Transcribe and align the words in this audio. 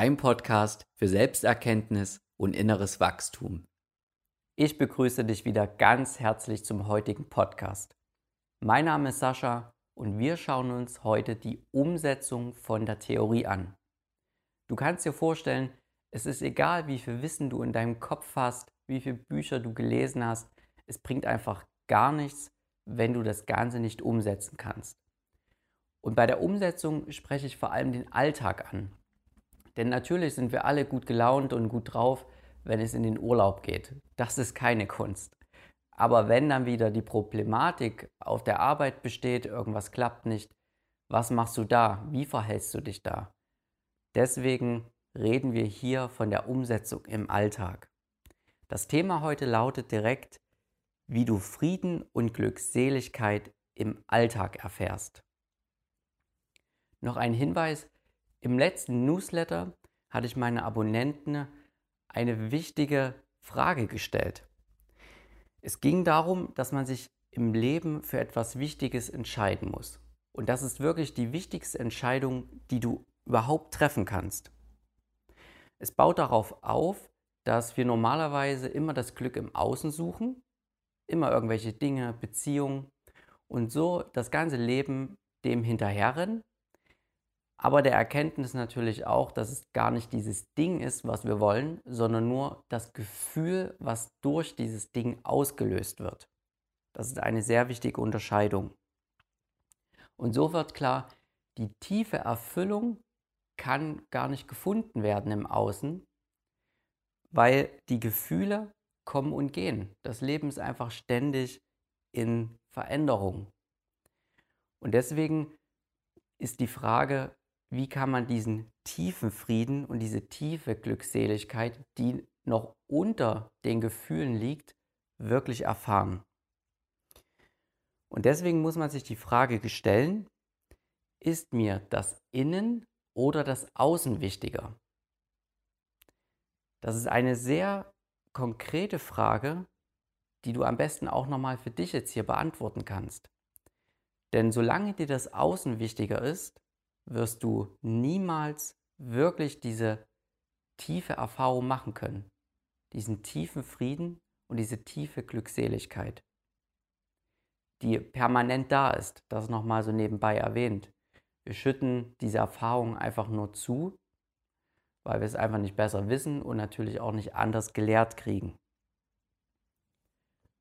dein 0.00 0.16
Podcast 0.16 0.86
für 0.94 1.08
Selbsterkenntnis 1.08 2.22
und 2.38 2.56
inneres 2.56 3.00
Wachstum. 3.00 3.66
Ich 4.56 4.78
begrüße 4.78 5.26
dich 5.26 5.44
wieder 5.44 5.66
ganz 5.66 6.18
herzlich 6.18 6.64
zum 6.64 6.88
heutigen 6.88 7.28
Podcast. 7.28 7.94
Mein 8.64 8.86
Name 8.86 9.10
ist 9.10 9.18
Sascha 9.18 9.74
und 9.94 10.18
wir 10.18 10.38
schauen 10.38 10.70
uns 10.70 11.04
heute 11.04 11.36
die 11.36 11.62
Umsetzung 11.70 12.54
von 12.54 12.86
der 12.86 12.98
Theorie 12.98 13.44
an. 13.44 13.74
Du 14.70 14.74
kannst 14.74 15.04
dir 15.04 15.12
vorstellen, 15.12 15.70
es 16.14 16.24
ist 16.24 16.40
egal, 16.40 16.86
wie 16.86 16.98
viel 16.98 17.20
Wissen 17.20 17.50
du 17.50 17.62
in 17.62 17.74
deinem 17.74 18.00
Kopf 18.00 18.36
hast, 18.36 18.72
wie 18.88 19.02
viele 19.02 19.16
Bücher 19.28 19.60
du 19.60 19.74
gelesen 19.74 20.24
hast, 20.24 20.50
es 20.86 20.98
bringt 20.98 21.26
einfach 21.26 21.66
gar 21.88 22.10
nichts, 22.10 22.50
wenn 22.86 23.12
du 23.12 23.22
das 23.22 23.44
Ganze 23.44 23.78
nicht 23.80 24.00
umsetzen 24.00 24.56
kannst. 24.56 24.96
Und 26.02 26.14
bei 26.14 26.26
der 26.26 26.40
Umsetzung 26.40 27.12
spreche 27.12 27.46
ich 27.46 27.58
vor 27.58 27.72
allem 27.72 27.92
den 27.92 28.10
Alltag 28.10 28.72
an. 28.72 28.96
Denn 29.76 29.88
natürlich 29.88 30.34
sind 30.34 30.52
wir 30.52 30.64
alle 30.64 30.84
gut 30.84 31.06
gelaunt 31.06 31.52
und 31.52 31.68
gut 31.68 31.94
drauf, 31.94 32.26
wenn 32.64 32.80
es 32.80 32.94
in 32.94 33.02
den 33.02 33.18
Urlaub 33.18 33.62
geht. 33.62 33.94
Das 34.16 34.38
ist 34.38 34.54
keine 34.54 34.86
Kunst. 34.86 35.36
Aber 35.92 36.28
wenn 36.28 36.48
dann 36.48 36.66
wieder 36.66 36.90
die 36.90 37.02
Problematik 37.02 38.10
auf 38.20 38.42
der 38.42 38.60
Arbeit 38.60 39.02
besteht, 39.02 39.46
irgendwas 39.46 39.92
klappt 39.92 40.26
nicht, 40.26 40.50
was 41.08 41.30
machst 41.30 41.56
du 41.56 41.64
da? 41.64 42.06
Wie 42.10 42.24
verhältst 42.24 42.72
du 42.74 42.80
dich 42.80 43.02
da? 43.02 43.32
Deswegen 44.14 44.86
reden 45.18 45.52
wir 45.52 45.64
hier 45.64 46.08
von 46.08 46.30
der 46.30 46.48
Umsetzung 46.48 47.04
im 47.06 47.28
Alltag. 47.28 47.90
Das 48.68 48.86
Thema 48.86 49.20
heute 49.20 49.46
lautet 49.46 49.90
direkt, 49.90 50.40
wie 51.08 51.24
du 51.24 51.38
Frieden 51.38 52.02
und 52.12 52.32
Glückseligkeit 52.32 53.52
im 53.74 54.02
Alltag 54.06 54.62
erfährst. 54.62 55.24
Noch 57.00 57.16
ein 57.16 57.34
Hinweis, 57.34 57.88
im 58.40 58.58
letzten 58.58 59.04
Newsletter 59.04 59.74
hatte 60.10 60.26
ich 60.26 60.36
meine 60.36 60.64
Abonnenten 60.64 61.46
eine 62.08 62.50
wichtige 62.50 63.14
Frage 63.40 63.86
gestellt. 63.86 64.46
Es 65.62 65.80
ging 65.80 66.04
darum, 66.04 66.52
dass 66.54 66.72
man 66.72 66.86
sich 66.86 67.06
im 67.30 67.54
Leben 67.54 68.02
für 68.02 68.18
etwas 68.18 68.58
Wichtiges 68.58 69.08
entscheiden 69.08 69.70
muss. 69.70 70.00
Und 70.32 70.48
das 70.48 70.62
ist 70.62 70.80
wirklich 70.80 71.14
die 71.14 71.32
wichtigste 71.32 71.78
Entscheidung, 71.78 72.48
die 72.70 72.80
du 72.80 73.04
überhaupt 73.26 73.74
treffen 73.74 74.04
kannst. 74.04 74.50
Es 75.78 75.92
baut 75.92 76.18
darauf 76.18 76.62
auf, 76.62 77.10
dass 77.44 77.76
wir 77.76 77.84
normalerweise 77.84 78.68
immer 78.68 78.94
das 78.94 79.14
Glück 79.14 79.36
im 79.36 79.54
Außen 79.54 79.90
suchen, 79.90 80.42
immer 81.06 81.30
irgendwelche 81.30 81.72
Dinge, 81.72 82.14
Beziehungen 82.14 82.90
und 83.48 83.70
so 83.70 84.02
das 84.12 84.30
ganze 84.30 84.56
Leben 84.56 85.16
dem 85.44 85.64
hinterherrennen 85.64 86.42
aber 87.62 87.82
der 87.82 87.92
Erkenntnis 87.92 88.54
natürlich 88.54 89.06
auch, 89.06 89.32
dass 89.32 89.50
es 89.50 89.70
gar 89.74 89.90
nicht 89.90 90.14
dieses 90.14 90.50
Ding 90.54 90.80
ist, 90.80 91.06
was 91.06 91.26
wir 91.26 91.40
wollen, 91.40 91.78
sondern 91.84 92.26
nur 92.26 92.64
das 92.70 92.94
Gefühl, 92.94 93.76
was 93.78 94.08
durch 94.22 94.56
dieses 94.56 94.92
Ding 94.92 95.20
ausgelöst 95.24 96.00
wird. 96.00 96.26
Das 96.94 97.08
ist 97.08 97.18
eine 97.18 97.42
sehr 97.42 97.68
wichtige 97.68 98.00
Unterscheidung. 98.00 98.72
Und 100.16 100.32
so 100.32 100.54
wird 100.54 100.72
klar, 100.72 101.08
die 101.58 101.70
tiefe 101.80 102.16
Erfüllung 102.16 103.02
kann 103.58 104.06
gar 104.08 104.28
nicht 104.28 104.48
gefunden 104.48 105.02
werden 105.02 105.30
im 105.30 105.46
Außen, 105.46 106.02
weil 107.30 107.78
die 107.90 108.00
Gefühle 108.00 108.72
kommen 109.04 109.34
und 109.34 109.52
gehen. 109.52 109.94
Das 110.02 110.22
Leben 110.22 110.48
ist 110.48 110.58
einfach 110.58 110.90
ständig 110.90 111.60
in 112.16 112.56
Veränderung. 112.72 113.48
Und 114.82 114.92
deswegen 114.92 115.54
ist 116.38 116.60
die 116.60 116.66
Frage, 116.66 117.36
wie 117.70 117.88
kann 117.88 118.10
man 118.10 118.26
diesen 118.26 118.70
tiefen 118.84 119.30
Frieden 119.30 119.84
und 119.84 120.00
diese 120.00 120.28
tiefe 120.28 120.74
Glückseligkeit, 120.74 121.80
die 121.98 122.26
noch 122.44 122.74
unter 122.88 123.50
den 123.64 123.80
Gefühlen 123.80 124.34
liegt, 124.34 124.74
wirklich 125.18 125.62
erfahren. 125.62 126.22
Und 128.12 128.24
deswegen 128.24 128.60
muss 128.60 128.76
man 128.76 128.90
sich 128.90 129.04
die 129.04 129.16
Frage 129.16 129.68
stellen, 129.68 130.28
ist 131.22 131.52
mir 131.52 131.86
das 131.90 132.20
Innen 132.32 132.84
oder 133.14 133.44
das 133.44 133.68
Außen 133.76 134.20
wichtiger? 134.20 134.76
Das 136.82 136.96
ist 136.96 137.06
eine 137.06 137.36
sehr 137.36 137.92
konkrete 138.32 138.98
Frage, 138.98 139.66
die 140.44 140.52
du 140.52 140.64
am 140.64 140.76
besten 140.76 141.08
auch 141.08 141.26
nochmal 141.26 141.58
für 141.58 141.70
dich 141.70 141.92
jetzt 141.92 142.10
hier 142.10 142.24
beantworten 142.24 142.84
kannst. 142.84 143.30
Denn 144.32 144.50
solange 144.50 144.94
dir 144.94 145.06
das 145.06 145.32
Außen 145.32 145.78
wichtiger 145.78 146.22
ist, 146.22 146.60
wirst 147.10 147.42
du 147.42 147.76
niemals 147.82 148.74
wirklich 148.98 149.60
diese 149.60 150.06
tiefe 150.78 151.14
Erfahrung 151.14 151.66
machen 151.66 151.94
können. 151.94 152.28
Diesen 152.92 153.22
tiefen 153.22 153.62
Frieden 153.62 154.18
und 154.50 154.56
diese 154.56 154.82
tiefe 154.82 155.22
Glückseligkeit, 155.22 156.22
die 157.82 157.98
permanent 157.98 158.72
da 158.72 158.90
ist. 158.90 159.20
Das 159.30 159.48
nochmal 159.48 159.82
so 159.82 159.92
nebenbei 159.92 160.36
erwähnt. 160.36 160.90
Wir 161.46 161.54
schütten 161.54 162.14
diese 162.20 162.38
Erfahrung 162.38 162.96
einfach 162.96 163.28
nur 163.28 163.52
zu, 163.52 163.96
weil 165.06 165.20
wir 165.20 165.26
es 165.26 165.34
einfach 165.34 165.58
nicht 165.58 165.76
besser 165.76 166.08
wissen 166.08 166.42
und 166.42 166.56
natürlich 166.56 167.00
auch 167.00 167.12
nicht 167.12 167.34
anders 167.34 167.72
gelehrt 167.72 168.16
kriegen. 168.16 168.56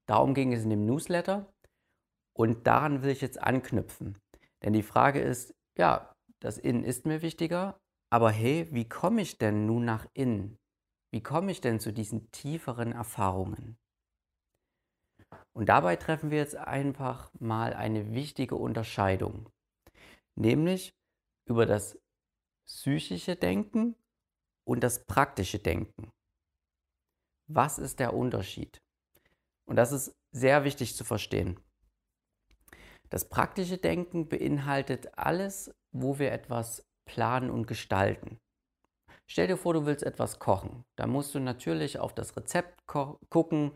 Darum 0.07 0.33
ging 0.33 0.53
es 0.53 0.63
in 0.63 0.69
dem 0.69 0.85
Newsletter 0.85 1.51
und 2.35 2.65
daran 2.65 3.03
will 3.03 3.11
ich 3.11 3.21
jetzt 3.21 3.41
anknüpfen. 3.41 4.17
Denn 4.63 4.73
die 4.73 4.83
Frage 4.83 5.19
ist, 5.19 5.53
ja, 5.77 6.11
das 6.39 6.57
Innen 6.57 6.83
ist 6.83 7.05
mir 7.05 7.21
wichtiger, 7.21 7.79
aber 8.09 8.31
hey, 8.31 8.67
wie 8.71 8.87
komme 8.87 9.21
ich 9.21 9.37
denn 9.37 9.65
nun 9.65 9.85
nach 9.85 10.07
innen? 10.13 10.57
Wie 11.11 11.21
komme 11.21 11.51
ich 11.51 11.61
denn 11.61 11.79
zu 11.79 11.91
diesen 11.91 12.31
tieferen 12.31 12.91
Erfahrungen? 12.91 13.77
Und 15.53 15.69
dabei 15.69 15.95
treffen 15.95 16.31
wir 16.31 16.37
jetzt 16.37 16.55
einfach 16.55 17.31
mal 17.39 17.73
eine 17.73 18.13
wichtige 18.13 18.55
Unterscheidung, 18.55 19.49
nämlich 20.35 20.95
über 21.45 21.65
das 21.65 21.99
psychische 22.65 23.35
Denken 23.35 23.95
und 24.63 24.81
das 24.81 25.05
praktische 25.05 25.59
Denken. 25.59 26.11
Was 27.47 27.79
ist 27.79 27.99
der 27.99 28.13
Unterschied? 28.13 28.81
Und 29.65 29.75
das 29.75 29.91
ist 29.91 30.15
sehr 30.31 30.63
wichtig 30.63 30.95
zu 30.95 31.03
verstehen. 31.03 31.59
Das 33.09 33.27
praktische 33.27 33.77
Denken 33.77 34.29
beinhaltet 34.29 35.17
alles, 35.17 35.73
wo 35.91 36.19
wir 36.19 36.31
etwas 36.31 36.85
planen 37.05 37.49
und 37.49 37.67
gestalten. 37.67 38.37
Stell 39.31 39.47
dir 39.47 39.57
vor, 39.57 39.73
du 39.73 39.85
willst 39.85 40.03
etwas 40.03 40.39
kochen. 40.39 40.83
Da 40.97 41.07
musst 41.07 41.33
du 41.35 41.39
natürlich 41.39 41.99
auf 41.99 42.13
das 42.13 42.35
Rezept 42.35 42.85
gucken. 42.87 43.71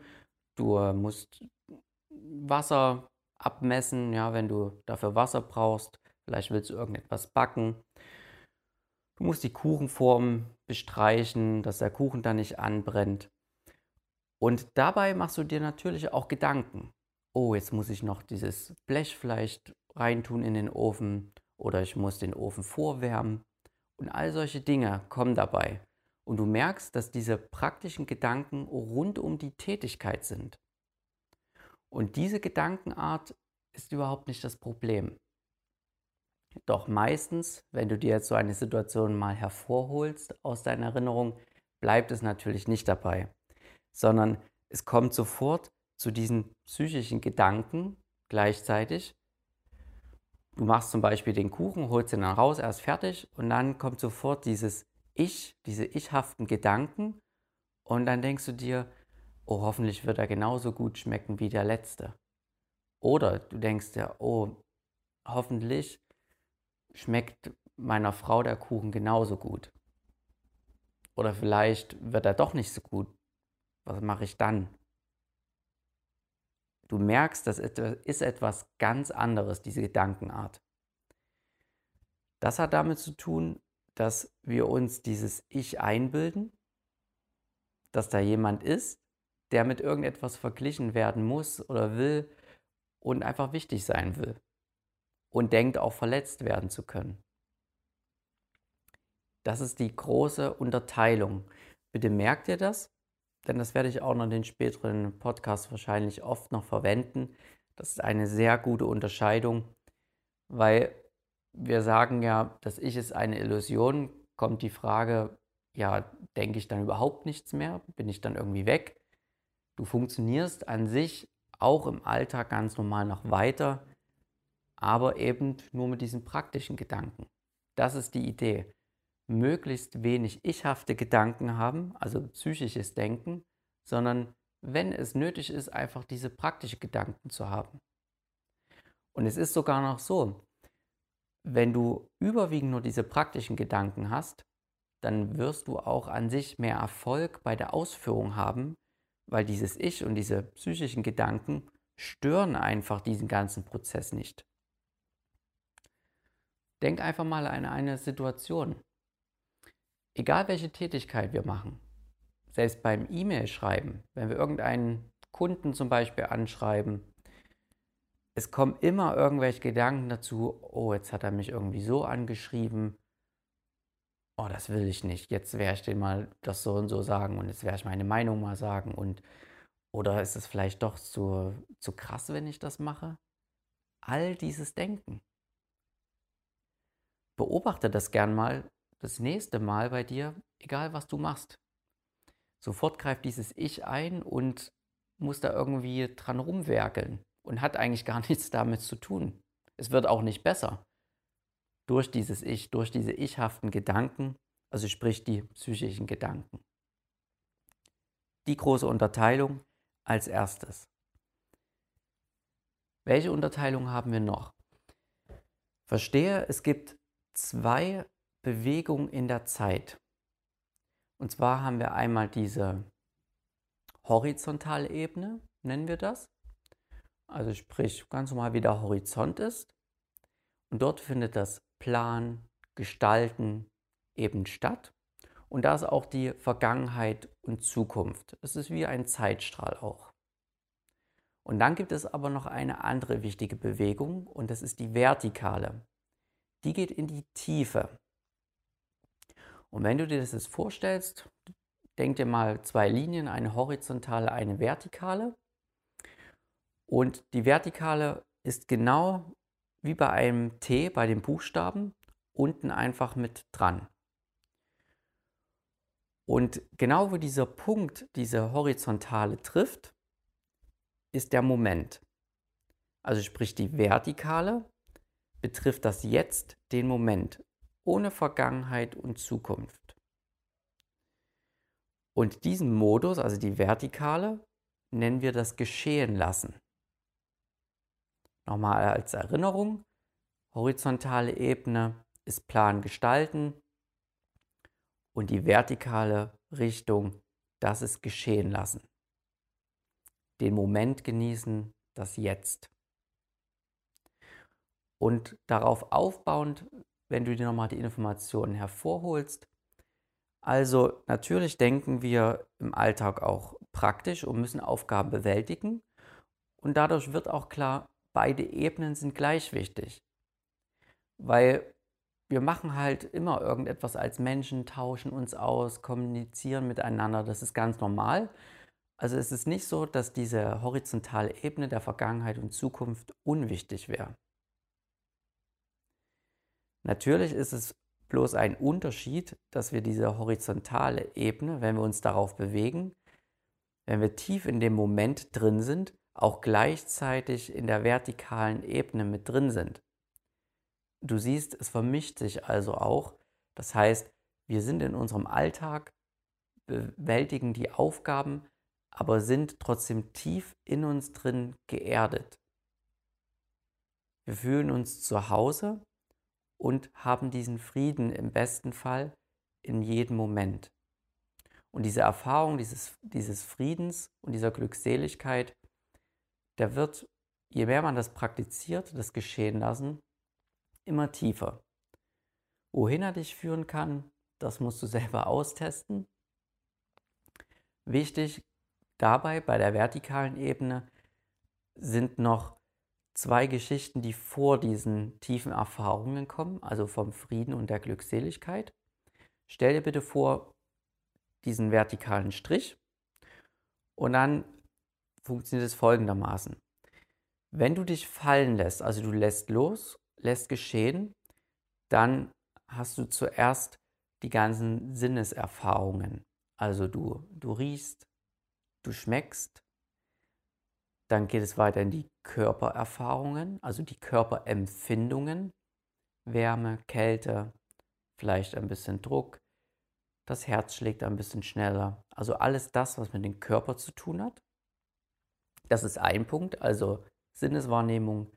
Du 0.56 0.78
musst 0.92 1.44
Wasser 2.10 3.08
abmessen, 3.38 4.12
ja, 4.12 4.32
wenn 4.32 4.48
du 4.48 4.80
dafür 4.86 5.14
Wasser 5.14 5.40
brauchst. 5.40 5.98
Vielleicht 6.24 6.50
willst 6.50 6.70
du 6.70 6.74
irgendetwas 6.74 7.28
backen. 7.28 7.76
Du 9.16 9.24
musst 9.24 9.44
die 9.44 9.52
Kuchenform 9.52 10.46
bestreichen, 10.68 11.62
dass 11.62 11.78
der 11.78 11.90
Kuchen 11.90 12.22
dann 12.22 12.36
nicht 12.36 12.58
anbrennt. 12.58 13.28
Und 14.42 14.66
dabei 14.74 15.14
machst 15.14 15.38
du 15.38 15.44
dir 15.44 15.60
natürlich 15.60 16.12
auch 16.12 16.28
Gedanken. 16.28 16.92
Oh, 17.36 17.54
jetzt 17.54 17.72
muss 17.72 17.90
ich 17.90 18.02
noch 18.02 18.22
dieses 18.22 18.74
Blech 18.86 19.16
vielleicht 19.16 19.72
reintun 19.96 20.44
in 20.44 20.54
den 20.54 20.70
Ofen 20.70 21.32
oder 21.60 21.82
ich 21.82 21.96
muss 21.96 22.18
den 22.18 22.34
Ofen 22.34 22.62
vorwärmen 22.62 23.42
und 24.00 24.08
all 24.08 24.32
solche 24.32 24.60
Dinge 24.60 25.04
kommen 25.08 25.34
dabei. 25.34 25.80
Und 26.26 26.38
du 26.38 26.46
merkst, 26.46 26.94
dass 26.94 27.10
diese 27.10 27.36
praktischen 27.36 28.06
Gedanken 28.06 28.64
rund 28.64 29.18
um 29.18 29.38
die 29.38 29.50
Tätigkeit 29.50 30.24
sind. 30.24 30.56
Und 31.92 32.16
diese 32.16 32.40
Gedankenart 32.40 33.34
ist 33.76 33.92
überhaupt 33.92 34.26
nicht 34.26 34.42
das 34.42 34.56
Problem. 34.56 35.16
Doch 36.66 36.88
meistens, 36.88 37.64
wenn 37.72 37.88
du 37.88 37.98
dir 37.98 38.10
jetzt 38.10 38.28
so 38.28 38.36
eine 38.36 38.54
Situation 38.54 39.18
mal 39.18 39.34
hervorholst 39.34 40.34
aus 40.44 40.62
deiner 40.62 40.86
Erinnerung, 40.86 41.36
bleibt 41.82 42.10
es 42.10 42.22
natürlich 42.22 42.68
nicht 42.68 42.88
dabei, 42.88 43.28
sondern 43.94 44.40
es 44.72 44.84
kommt 44.84 45.14
sofort 45.14 45.68
zu 45.96 46.10
diesen 46.10 46.52
psychischen 46.66 47.20
Gedanken 47.20 47.96
gleichzeitig 48.28 49.14
Du 50.56 50.64
machst 50.64 50.92
zum 50.92 51.00
Beispiel 51.00 51.32
den 51.32 51.50
Kuchen, 51.50 51.88
holst 51.88 52.12
ihn 52.12 52.20
dann 52.20 52.36
raus, 52.36 52.60
er 52.60 52.70
ist 52.70 52.80
fertig 52.80 53.28
und 53.36 53.50
dann 53.50 53.76
kommt 53.76 53.98
sofort 53.98 54.44
dieses 54.44 54.86
Ich, 55.14 55.56
diese 55.66 55.84
ichhaften 55.84 56.46
Gedanken 56.46 57.18
und 57.82 58.06
dann 58.06 58.22
denkst 58.22 58.46
du 58.46 58.52
dir, 58.52 58.90
oh, 59.46 59.62
hoffentlich 59.62 60.06
wird 60.06 60.18
er 60.18 60.28
genauso 60.28 60.72
gut 60.72 60.98
schmecken 60.98 61.40
wie 61.40 61.48
der 61.48 61.64
letzte. 61.64 62.14
Oder 63.00 63.40
du 63.40 63.58
denkst 63.58 63.92
dir, 63.92 64.14
oh, 64.20 64.56
hoffentlich 65.26 65.98
schmeckt 66.94 67.52
meiner 67.76 68.12
Frau 68.12 68.44
der 68.44 68.56
Kuchen 68.56 68.92
genauso 68.92 69.36
gut. 69.36 69.72
Oder 71.16 71.34
vielleicht 71.34 71.96
wird 72.00 72.26
er 72.26 72.34
doch 72.34 72.54
nicht 72.54 72.72
so 72.72 72.80
gut. 72.80 73.08
Was 73.84 74.00
mache 74.00 74.24
ich 74.24 74.36
dann? 74.36 74.68
Du 76.88 76.98
merkst, 76.98 77.46
das 77.46 77.58
ist 77.58 78.22
etwas 78.22 78.66
ganz 78.78 79.10
anderes, 79.10 79.62
diese 79.62 79.80
Gedankenart. 79.80 80.62
Das 82.40 82.58
hat 82.58 82.72
damit 82.72 82.98
zu 82.98 83.12
tun, 83.12 83.60
dass 83.94 84.34
wir 84.42 84.68
uns 84.68 85.02
dieses 85.02 85.44
Ich 85.48 85.80
einbilden, 85.80 86.52
dass 87.92 88.08
da 88.08 88.18
jemand 88.18 88.62
ist, 88.62 89.00
der 89.50 89.64
mit 89.64 89.80
irgendetwas 89.80 90.36
verglichen 90.36 90.94
werden 90.94 91.24
muss 91.24 91.66
oder 91.68 91.96
will 91.96 92.28
und 93.00 93.22
einfach 93.22 93.52
wichtig 93.52 93.84
sein 93.84 94.16
will 94.16 94.40
und 95.30 95.52
denkt 95.52 95.78
auch 95.78 95.92
verletzt 95.92 96.44
werden 96.44 96.70
zu 96.70 96.82
können. 96.82 97.22
Das 99.44 99.60
ist 99.60 99.78
die 99.78 99.94
große 99.94 100.54
Unterteilung. 100.54 101.44
Bitte 101.92 102.10
merkt 102.10 102.48
ihr 102.48 102.56
das, 102.56 102.93
denn 103.46 103.58
das 103.58 103.74
werde 103.74 103.88
ich 103.88 104.02
auch 104.02 104.14
noch 104.14 104.24
in 104.24 104.30
den 104.30 104.44
späteren 104.44 105.18
Podcasts 105.18 105.70
wahrscheinlich 105.70 106.22
oft 106.22 106.52
noch 106.52 106.64
verwenden. 106.64 107.34
Das 107.76 107.90
ist 107.90 108.02
eine 108.02 108.26
sehr 108.26 108.58
gute 108.58 108.86
Unterscheidung, 108.86 109.64
weil 110.48 110.94
wir 111.52 111.82
sagen 111.82 112.22
ja, 112.22 112.56
das 112.62 112.78
Ich 112.78 112.96
ist 112.96 113.12
eine 113.12 113.38
Illusion, 113.38 114.10
kommt 114.36 114.62
die 114.62 114.70
Frage, 114.70 115.36
ja, 115.76 116.10
denke 116.36 116.58
ich 116.58 116.68
dann 116.68 116.82
überhaupt 116.82 117.26
nichts 117.26 117.52
mehr? 117.52 117.80
Bin 117.96 118.08
ich 118.08 118.20
dann 118.20 118.36
irgendwie 118.36 118.66
weg? 118.66 118.96
Du 119.76 119.84
funktionierst 119.84 120.68
an 120.68 120.86
sich 120.86 121.28
auch 121.58 121.86
im 121.86 122.04
Alltag 122.04 122.50
ganz 122.50 122.76
normal 122.76 123.04
noch 123.06 123.28
weiter, 123.30 123.86
aber 124.76 125.16
eben 125.16 125.56
nur 125.72 125.88
mit 125.88 126.00
diesen 126.00 126.24
praktischen 126.24 126.76
Gedanken. 126.76 127.26
Das 127.76 127.94
ist 127.94 128.14
die 128.14 128.28
Idee. 128.28 128.72
Möglichst 129.26 130.02
wenig 130.02 130.44
ichhafte 130.44 130.94
Gedanken 130.94 131.56
haben, 131.56 131.96
also 131.96 132.28
psychisches 132.28 132.94
Denken, 132.94 133.42
sondern 133.88 134.34
wenn 134.62 134.92
es 134.92 135.14
nötig 135.14 135.50
ist, 135.50 135.68
einfach 135.70 136.04
diese 136.04 136.30
praktischen 136.30 136.80
Gedanken 136.80 137.30
zu 137.30 137.48
haben. 137.50 137.78
Und 139.16 139.26
es 139.26 139.36
ist 139.36 139.52
sogar 139.52 139.80
noch 139.80 139.98
so, 139.98 140.44
wenn 141.46 141.72
du 141.72 142.08
überwiegend 142.20 142.70
nur 142.70 142.80
diese 142.80 143.04
praktischen 143.04 143.56
Gedanken 143.56 144.10
hast, 144.10 144.44
dann 145.02 145.36
wirst 145.36 145.68
du 145.68 145.78
auch 145.78 146.08
an 146.08 146.30
sich 146.30 146.58
mehr 146.58 146.76
Erfolg 146.76 147.42
bei 147.42 147.56
der 147.56 147.74
Ausführung 147.74 148.36
haben, 148.36 148.74
weil 149.30 149.44
dieses 149.44 149.76
Ich 149.76 150.04
und 150.04 150.14
diese 150.14 150.42
psychischen 150.42 151.02
Gedanken 151.02 151.68
stören 152.00 152.56
einfach 152.56 153.00
diesen 153.00 153.28
ganzen 153.28 153.64
Prozess 153.64 154.12
nicht. 154.12 154.44
Denk 156.82 157.00
einfach 157.00 157.24
mal 157.24 157.46
an 157.46 157.66
eine 157.66 157.98
Situation. 157.98 158.76
Egal 160.14 160.48
welche 160.48 160.70
Tätigkeit 160.70 161.32
wir 161.32 161.44
machen, 161.44 161.80
selbst 162.50 162.82
beim 162.82 163.06
E-Mail 163.10 163.46
schreiben, 163.46 164.02
wenn 164.14 164.28
wir 164.28 164.36
irgendeinen 164.36 165.10
Kunden 165.32 165.74
zum 165.74 165.88
Beispiel 165.88 166.24
anschreiben 166.24 167.02
es 168.34 168.50
kommen 168.50 168.76
immer 168.80 169.16
irgendwelche 169.16 169.60
Gedanken 169.60 170.08
dazu, 170.08 170.58
oh, 170.62 170.92
jetzt 170.92 171.12
hat 171.12 171.22
er 171.22 171.30
mich 171.30 171.50
irgendwie 171.50 171.82
so 171.82 172.04
angeschrieben, 172.04 172.98
oh, 174.36 174.48
das 174.48 174.68
will 174.68 174.88
ich 174.88 175.04
nicht, 175.04 175.30
jetzt 175.30 175.56
werde 175.56 175.74
ich 175.74 175.82
dem 175.82 176.00
mal 176.00 176.28
das 176.42 176.64
so 176.64 176.74
und 176.74 176.88
so 176.88 177.02
sagen 177.02 177.38
und 177.38 177.46
jetzt 177.46 177.62
werde 177.62 177.76
ich 177.76 177.84
meine 177.84 178.04
Meinung 178.04 178.40
mal 178.40 178.56
sagen 178.56 178.92
und 178.92 179.22
oder 179.94 180.20
ist 180.20 180.34
es 180.34 180.48
vielleicht 180.48 180.82
doch 180.82 180.98
zu, 180.98 181.54
zu 181.78 181.92
krass, 181.92 182.28
wenn 182.30 182.48
ich 182.48 182.58
das 182.58 182.80
mache? 182.80 183.16
All 184.04 184.34
dieses 184.34 184.74
Denken. 184.74 185.20
Beobachte 187.36 187.90
das 187.90 188.10
gern 188.10 188.34
mal 188.34 188.68
das 189.00 189.18
nächste 189.18 189.58
Mal 189.58 189.90
bei 189.90 190.02
dir, 190.02 190.34
egal 190.58 190.92
was 190.92 191.06
du 191.06 191.18
machst. 191.18 191.58
Sofort 192.62 192.98
greift 192.98 193.24
dieses 193.24 193.52
Ich 193.56 193.84
ein 193.84 194.22
und 194.22 194.72
muss 195.20 195.40
da 195.40 195.52
irgendwie 195.52 196.14
dran 196.14 196.40
rumwerkeln 196.40 197.22
und 197.46 197.60
hat 197.60 197.76
eigentlich 197.76 198.04
gar 198.04 198.20
nichts 198.28 198.50
damit 198.50 198.80
zu 198.80 198.96
tun. 198.96 199.40
Es 199.76 199.90
wird 199.90 200.06
auch 200.06 200.22
nicht 200.22 200.42
besser 200.42 200.84
durch 201.86 202.10
dieses 202.10 202.42
Ich, 202.42 202.70
durch 202.70 202.90
diese 202.90 203.12
ichhaften 203.12 203.70
Gedanken, 203.70 204.36
also 204.70 204.88
sprich 204.88 205.24
die 205.24 205.42
psychischen 205.42 206.06
Gedanken. 206.06 206.60
Die 208.46 208.56
große 208.56 208.86
Unterteilung 208.86 209.62
als 210.06 210.28
erstes. 210.28 210.88
Welche 213.06 213.32
Unterteilung 213.32 213.90
haben 213.90 214.12
wir 214.12 214.20
noch? 214.20 214.54
Verstehe, 215.86 216.46
es 216.48 216.62
gibt 216.62 216.96
zwei 217.34 218.06
Bewegungen 218.44 219.08
in 219.08 219.26
der 219.26 219.46
Zeit. 219.46 219.96
Und 221.20 221.32
zwar 221.32 221.62
haben 221.62 221.80
wir 221.80 221.94
einmal 221.94 222.28
diese 222.28 222.84
horizontale 224.06 224.88
Ebene, 224.90 225.40
nennen 225.64 225.88
wir 225.88 225.96
das 225.96 226.28
also 227.34 227.52
sprich 227.54 228.08
ganz 228.08 228.30
normal 228.30 228.52
wie 228.52 228.60
der 228.60 228.80
Horizont 228.80 229.40
ist. 229.40 229.74
Und 230.70 230.82
dort 230.82 231.00
findet 231.00 231.36
das 231.36 231.60
Plan, 231.80 232.46
Gestalten 232.74 233.68
eben 234.16 234.46
statt. 234.46 234.92
Und 235.48 235.64
da 235.64 235.74
ist 235.74 235.84
auch 235.84 236.06
die 236.06 236.32
Vergangenheit 236.32 237.28
und 237.42 237.62
Zukunft. 237.62 238.36
Es 238.40 238.56
ist 238.56 238.70
wie 238.70 238.86
ein 238.86 239.06
Zeitstrahl 239.06 239.76
auch. 239.76 240.12
Und 241.46 241.58
dann 241.58 241.74
gibt 241.74 241.92
es 241.92 242.06
aber 242.06 242.30
noch 242.30 242.46
eine 242.46 242.82
andere 242.82 243.22
wichtige 243.22 243.54
Bewegung 243.54 244.26
und 244.26 244.50
das 244.50 244.62
ist 244.62 244.80
die 244.80 244.94
vertikale. 244.94 245.86
Die 246.64 246.72
geht 246.72 246.90
in 246.90 247.06
die 247.06 247.24
Tiefe. 247.34 247.96
Und 249.74 249.82
wenn 249.82 249.98
du 249.98 250.06
dir 250.06 250.20
das 250.20 250.30
jetzt 250.30 250.46
vorstellst, 250.46 251.28
denk 251.98 252.14
dir 252.14 252.26
mal 252.26 252.62
zwei 252.62 252.88
Linien, 252.88 253.26
eine 253.26 253.56
horizontale, 253.56 254.30
eine 254.30 254.60
vertikale. 254.60 255.34
Und 256.88 257.24
die 257.34 257.44
Vertikale 257.44 258.24
ist 258.46 258.68
genau 258.68 259.34
wie 259.82 259.94
bei 259.94 260.10
einem 260.10 260.60
T, 260.60 260.90
bei 260.90 261.08
den 261.08 261.22
Buchstaben, 261.22 261.92
unten 262.36 262.70
einfach 262.70 263.16
mit 263.16 263.42
dran. 263.50 263.88
Und 266.28 266.62
genau 266.78 267.10
wo 267.10 267.16
dieser 267.16 267.44
Punkt, 267.44 268.08
diese 268.14 268.52
Horizontale 268.52 269.42
trifft, 269.42 269.92
ist 271.12 271.32
der 271.32 271.42
Moment. 271.42 272.00
Also 273.04 273.22
sprich 273.22 273.56
die 273.56 273.76
Vertikale 273.76 274.64
betrifft 275.42 275.84
das 275.84 276.04
Jetzt, 276.04 276.56
den 276.70 276.86
Moment, 276.86 277.42
ohne 277.84 278.10
Vergangenheit 278.10 278.94
und 278.94 279.18
Zukunft. 279.18 279.96
Und 282.16 282.44
diesen 282.44 282.74
Modus, 282.74 283.18
also 283.18 283.36
die 283.36 283.58
Vertikale, 283.58 284.44
nennen 284.92 285.20
wir 285.20 285.32
das 285.32 285.56
Geschehen 285.56 286.14
lassen. 286.14 286.54
Nochmal 288.46 288.84
als 288.84 289.14
Erinnerung, 289.14 289.84
horizontale 290.54 291.36
Ebene 291.36 292.04
ist 292.24 292.46
Plan 292.46 292.82
gestalten 292.82 293.60
und 295.14 295.30
die 295.30 295.44
vertikale 295.44 296.38
Richtung, 296.52 297.20
das 297.60 297.82
ist 297.82 298.02
geschehen 298.02 298.50
lassen. 298.50 298.86
Den 300.40 300.54
Moment 300.54 301.04
genießen, 301.04 301.72
das 301.94 302.16
Jetzt. 302.16 302.68
Und 305.00 305.36
darauf 305.46 305.92
aufbauend, 305.92 306.66
wenn 307.14 307.24
du 307.24 307.36
dir 307.36 307.46
nochmal 307.46 307.68
die 307.68 307.78
Informationen 307.78 308.54
hervorholst, 308.54 309.46
also 310.44 311.04
natürlich 311.06 311.58
denken 311.58 312.02
wir 312.02 312.44
im 312.58 312.74
Alltag 312.74 313.22
auch 313.22 313.54
praktisch 313.70 314.24
und 314.24 314.40
müssen 314.40 314.58
Aufgaben 314.58 315.10
bewältigen. 315.10 315.80
Und 316.60 316.76
dadurch 316.76 317.12
wird 317.12 317.30
auch 317.30 317.48
klar, 317.48 317.86
beide 318.16 318.42
Ebenen 318.42 318.96
sind 318.96 319.14
gleich 319.14 319.52
wichtig. 319.52 320.02
Weil 321.22 321.72
wir 322.28 322.40
machen 322.40 322.74
halt 322.74 323.04
immer 323.04 323.40
irgendetwas 323.40 323.94
als 323.94 324.18
Menschen, 324.18 324.66
tauschen 324.66 325.12
uns 325.12 325.34
aus, 325.34 325.82
kommunizieren 325.82 326.66
miteinander. 326.66 327.22
Das 327.22 327.44
ist 327.44 327.54
ganz 327.54 327.78
normal. 327.78 328.28
Also 329.00 329.16
es 329.16 329.30
ist 329.30 329.46
nicht 329.46 329.68
so, 329.68 329.86
dass 329.86 330.12
diese 330.12 330.62
horizontale 330.62 331.44
Ebene 331.44 331.68
der 331.68 331.80
Vergangenheit 331.80 332.38
und 332.38 332.52
Zukunft 332.52 333.14
unwichtig 333.22 333.88
wäre. 333.88 334.16
Natürlich 336.84 337.32
ist 337.32 337.52
es 337.52 337.74
bloß 338.08 338.34
ein 338.34 338.54
Unterschied, 338.54 339.36
dass 339.50 339.72
wir 339.72 339.80
diese 339.80 340.18
horizontale 340.18 341.10
Ebene, 341.16 341.60
wenn 341.60 341.76
wir 341.76 341.82
uns 341.82 342.00
darauf 342.00 342.36
bewegen, 342.36 342.94
wenn 343.86 344.00
wir 344.00 344.16
tief 344.16 344.46
in 344.46 344.60
dem 344.60 344.74
Moment 344.74 345.28
drin 345.32 345.62
sind, 345.62 345.94
auch 346.14 346.40
gleichzeitig 346.40 347.54
in 347.54 347.66
der 347.66 347.82
vertikalen 347.84 348.62
Ebene 348.62 349.04
mit 349.04 349.28
drin 349.28 349.50
sind. 349.50 349.82
Du 351.02 351.18
siehst, 351.18 351.54
es 351.60 351.68
vermischt 351.68 352.18
sich 352.18 352.44
also 352.44 352.74
auch. 352.74 353.14
Das 353.56 353.74
heißt, 353.74 354.10
wir 354.48 354.62
sind 354.62 354.82
in 354.82 354.94
unserem 354.94 355.26
Alltag, 355.26 355.92
bewältigen 356.66 357.52
die 357.52 357.70
Aufgaben, 357.70 358.46
aber 358.90 359.20
sind 359.20 359.58
trotzdem 359.58 360.12
tief 360.12 360.54
in 360.64 360.84
uns 360.84 361.12
drin 361.12 361.56
geerdet. 361.66 362.38
Wir 364.26 364.36
fühlen 364.36 364.70
uns 364.70 365.02
zu 365.02 365.28
Hause 365.28 365.82
und 366.58 366.90
haben 366.94 367.30
diesen 367.30 367.58
Frieden 367.58 368.10
im 368.10 368.32
besten 368.32 368.72
Fall 368.72 369.12
in 369.62 369.82
jedem 369.82 370.16
Moment. 370.16 370.70
Und 371.72 371.84
diese 371.84 372.02
Erfahrung 372.02 372.58
dieses, 372.58 372.96
dieses 373.02 373.42
Friedens 373.42 374.10
und 374.24 374.32
dieser 374.32 374.50
Glückseligkeit 374.50 375.54
der 376.58 376.74
wird, 376.74 377.08
je 377.50 377.66
mehr 377.66 377.82
man 377.82 377.96
das 377.96 378.14
praktiziert, 378.14 378.96
das 378.96 379.12
geschehen 379.12 379.60
lassen, 379.60 380.00
immer 380.84 381.10
tiefer. 381.12 381.62
Wohin 382.72 383.02
er 383.02 383.12
dich 383.12 383.34
führen 383.34 383.66
kann, 383.66 384.10
das 384.40 384.60
musst 384.60 384.82
du 384.82 384.86
selber 384.98 385.26
austesten. 385.26 386.06
Wichtig 387.86 388.42
dabei 388.98 389.40
bei 389.40 389.58
der 389.58 389.74
vertikalen 389.74 390.36
Ebene 390.36 390.88
sind 391.76 392.18
noch 392.18 392.56
zwei 393.14 393.46
Geschichten, 393.46 394.02
die 394.02 394.12
vor 394.12 394.58
diesen 394.58 395.18
tiefen 395.20 395.52
Erfahrungen 395.52 396.28
kommen, 396.28 396.62
also 396.62 396.86
vom 396.86 397.12
Frieden 397.12 397.54
und 397.54 397.70
der 397.70 397.80
Glückseligkeit. 397.80 398.72
Stell 399.50 399.74
dir 399.74 399.82
bitte 399.82 400.02
vor, 400.02 400.52
diesen 401.44 401.70
vertikalen 401.70 402.32
Strich 402.32 402.76
und 403.96 404.14
dann 404.14 404.44
funktioniert 405.22 405.66
es 405.66 405.74
folgendermaßen. 405.74 406.56
Wenn 407.54 407.74
du 407.74 407.84
dich 407.84 408.08
fallen 408.08 408.56
lässt, 408.56 408.82
also 408.82 409.02
du 409.02 409.12
lässt 409.12 409.50
los, 409.50 409.96
lässt 410.20 410.48
geschehen, 410.48 411.12
dann 411.90 412.32
hast 412.68 412.98
du 412.98 413.04
zuerst 413.04 413.76
die 414.22 414.30
ganzen 414.30 414.94
Sinneserfahrungen. 414.94 416.24
Also 416.58 416.88
du, 416.88 417.26
du 417.30 417.52
riechst, 417.52 418.06
du 418.84 418.92
schmeckst, 418.92 419.60
dann 421.08 421.28
geht 421.28 421.42
es 421.42 421.58
weiter 421.58 421.80
in 421.82 421.90
die 421.90 422.08
Körpererfahrungen, 422.24 423.58
also 423.62 423.82
die 423.82 423.98
Körperempfindungen, 423.98 425.50
Wärme, 426.26 426.78
Kälte, 426.88 427.52
vielleicht 428.18 428.56
ein 428.56 428.68
bisschen 428.68 429.02
Druck, 429.02 429.38
das 430.26 430.46
Herz 430.46 430.74
schlägt 430.74 431.02
ein 431.02 431.16
bisschen 431.16 431.42
schneller. 431.42 432.02
Also 432.14 432.34
alles 432.34 432.72
das, 432.72 432.96
was 432.96 433.12
mit 433.12 433.24
dem 433.24 433.40
Körper 433.40 433.76
zu 433.76 433.92
tun 433.92 434.22
hat. 434.22 434.40
Das 435.68 435.84
ist 435.84 435.98
ein 435.98 436.26
Punkt, 436.26 436.62
also 436.62 437.04
Sinneswahrnehmung 437.36 438.32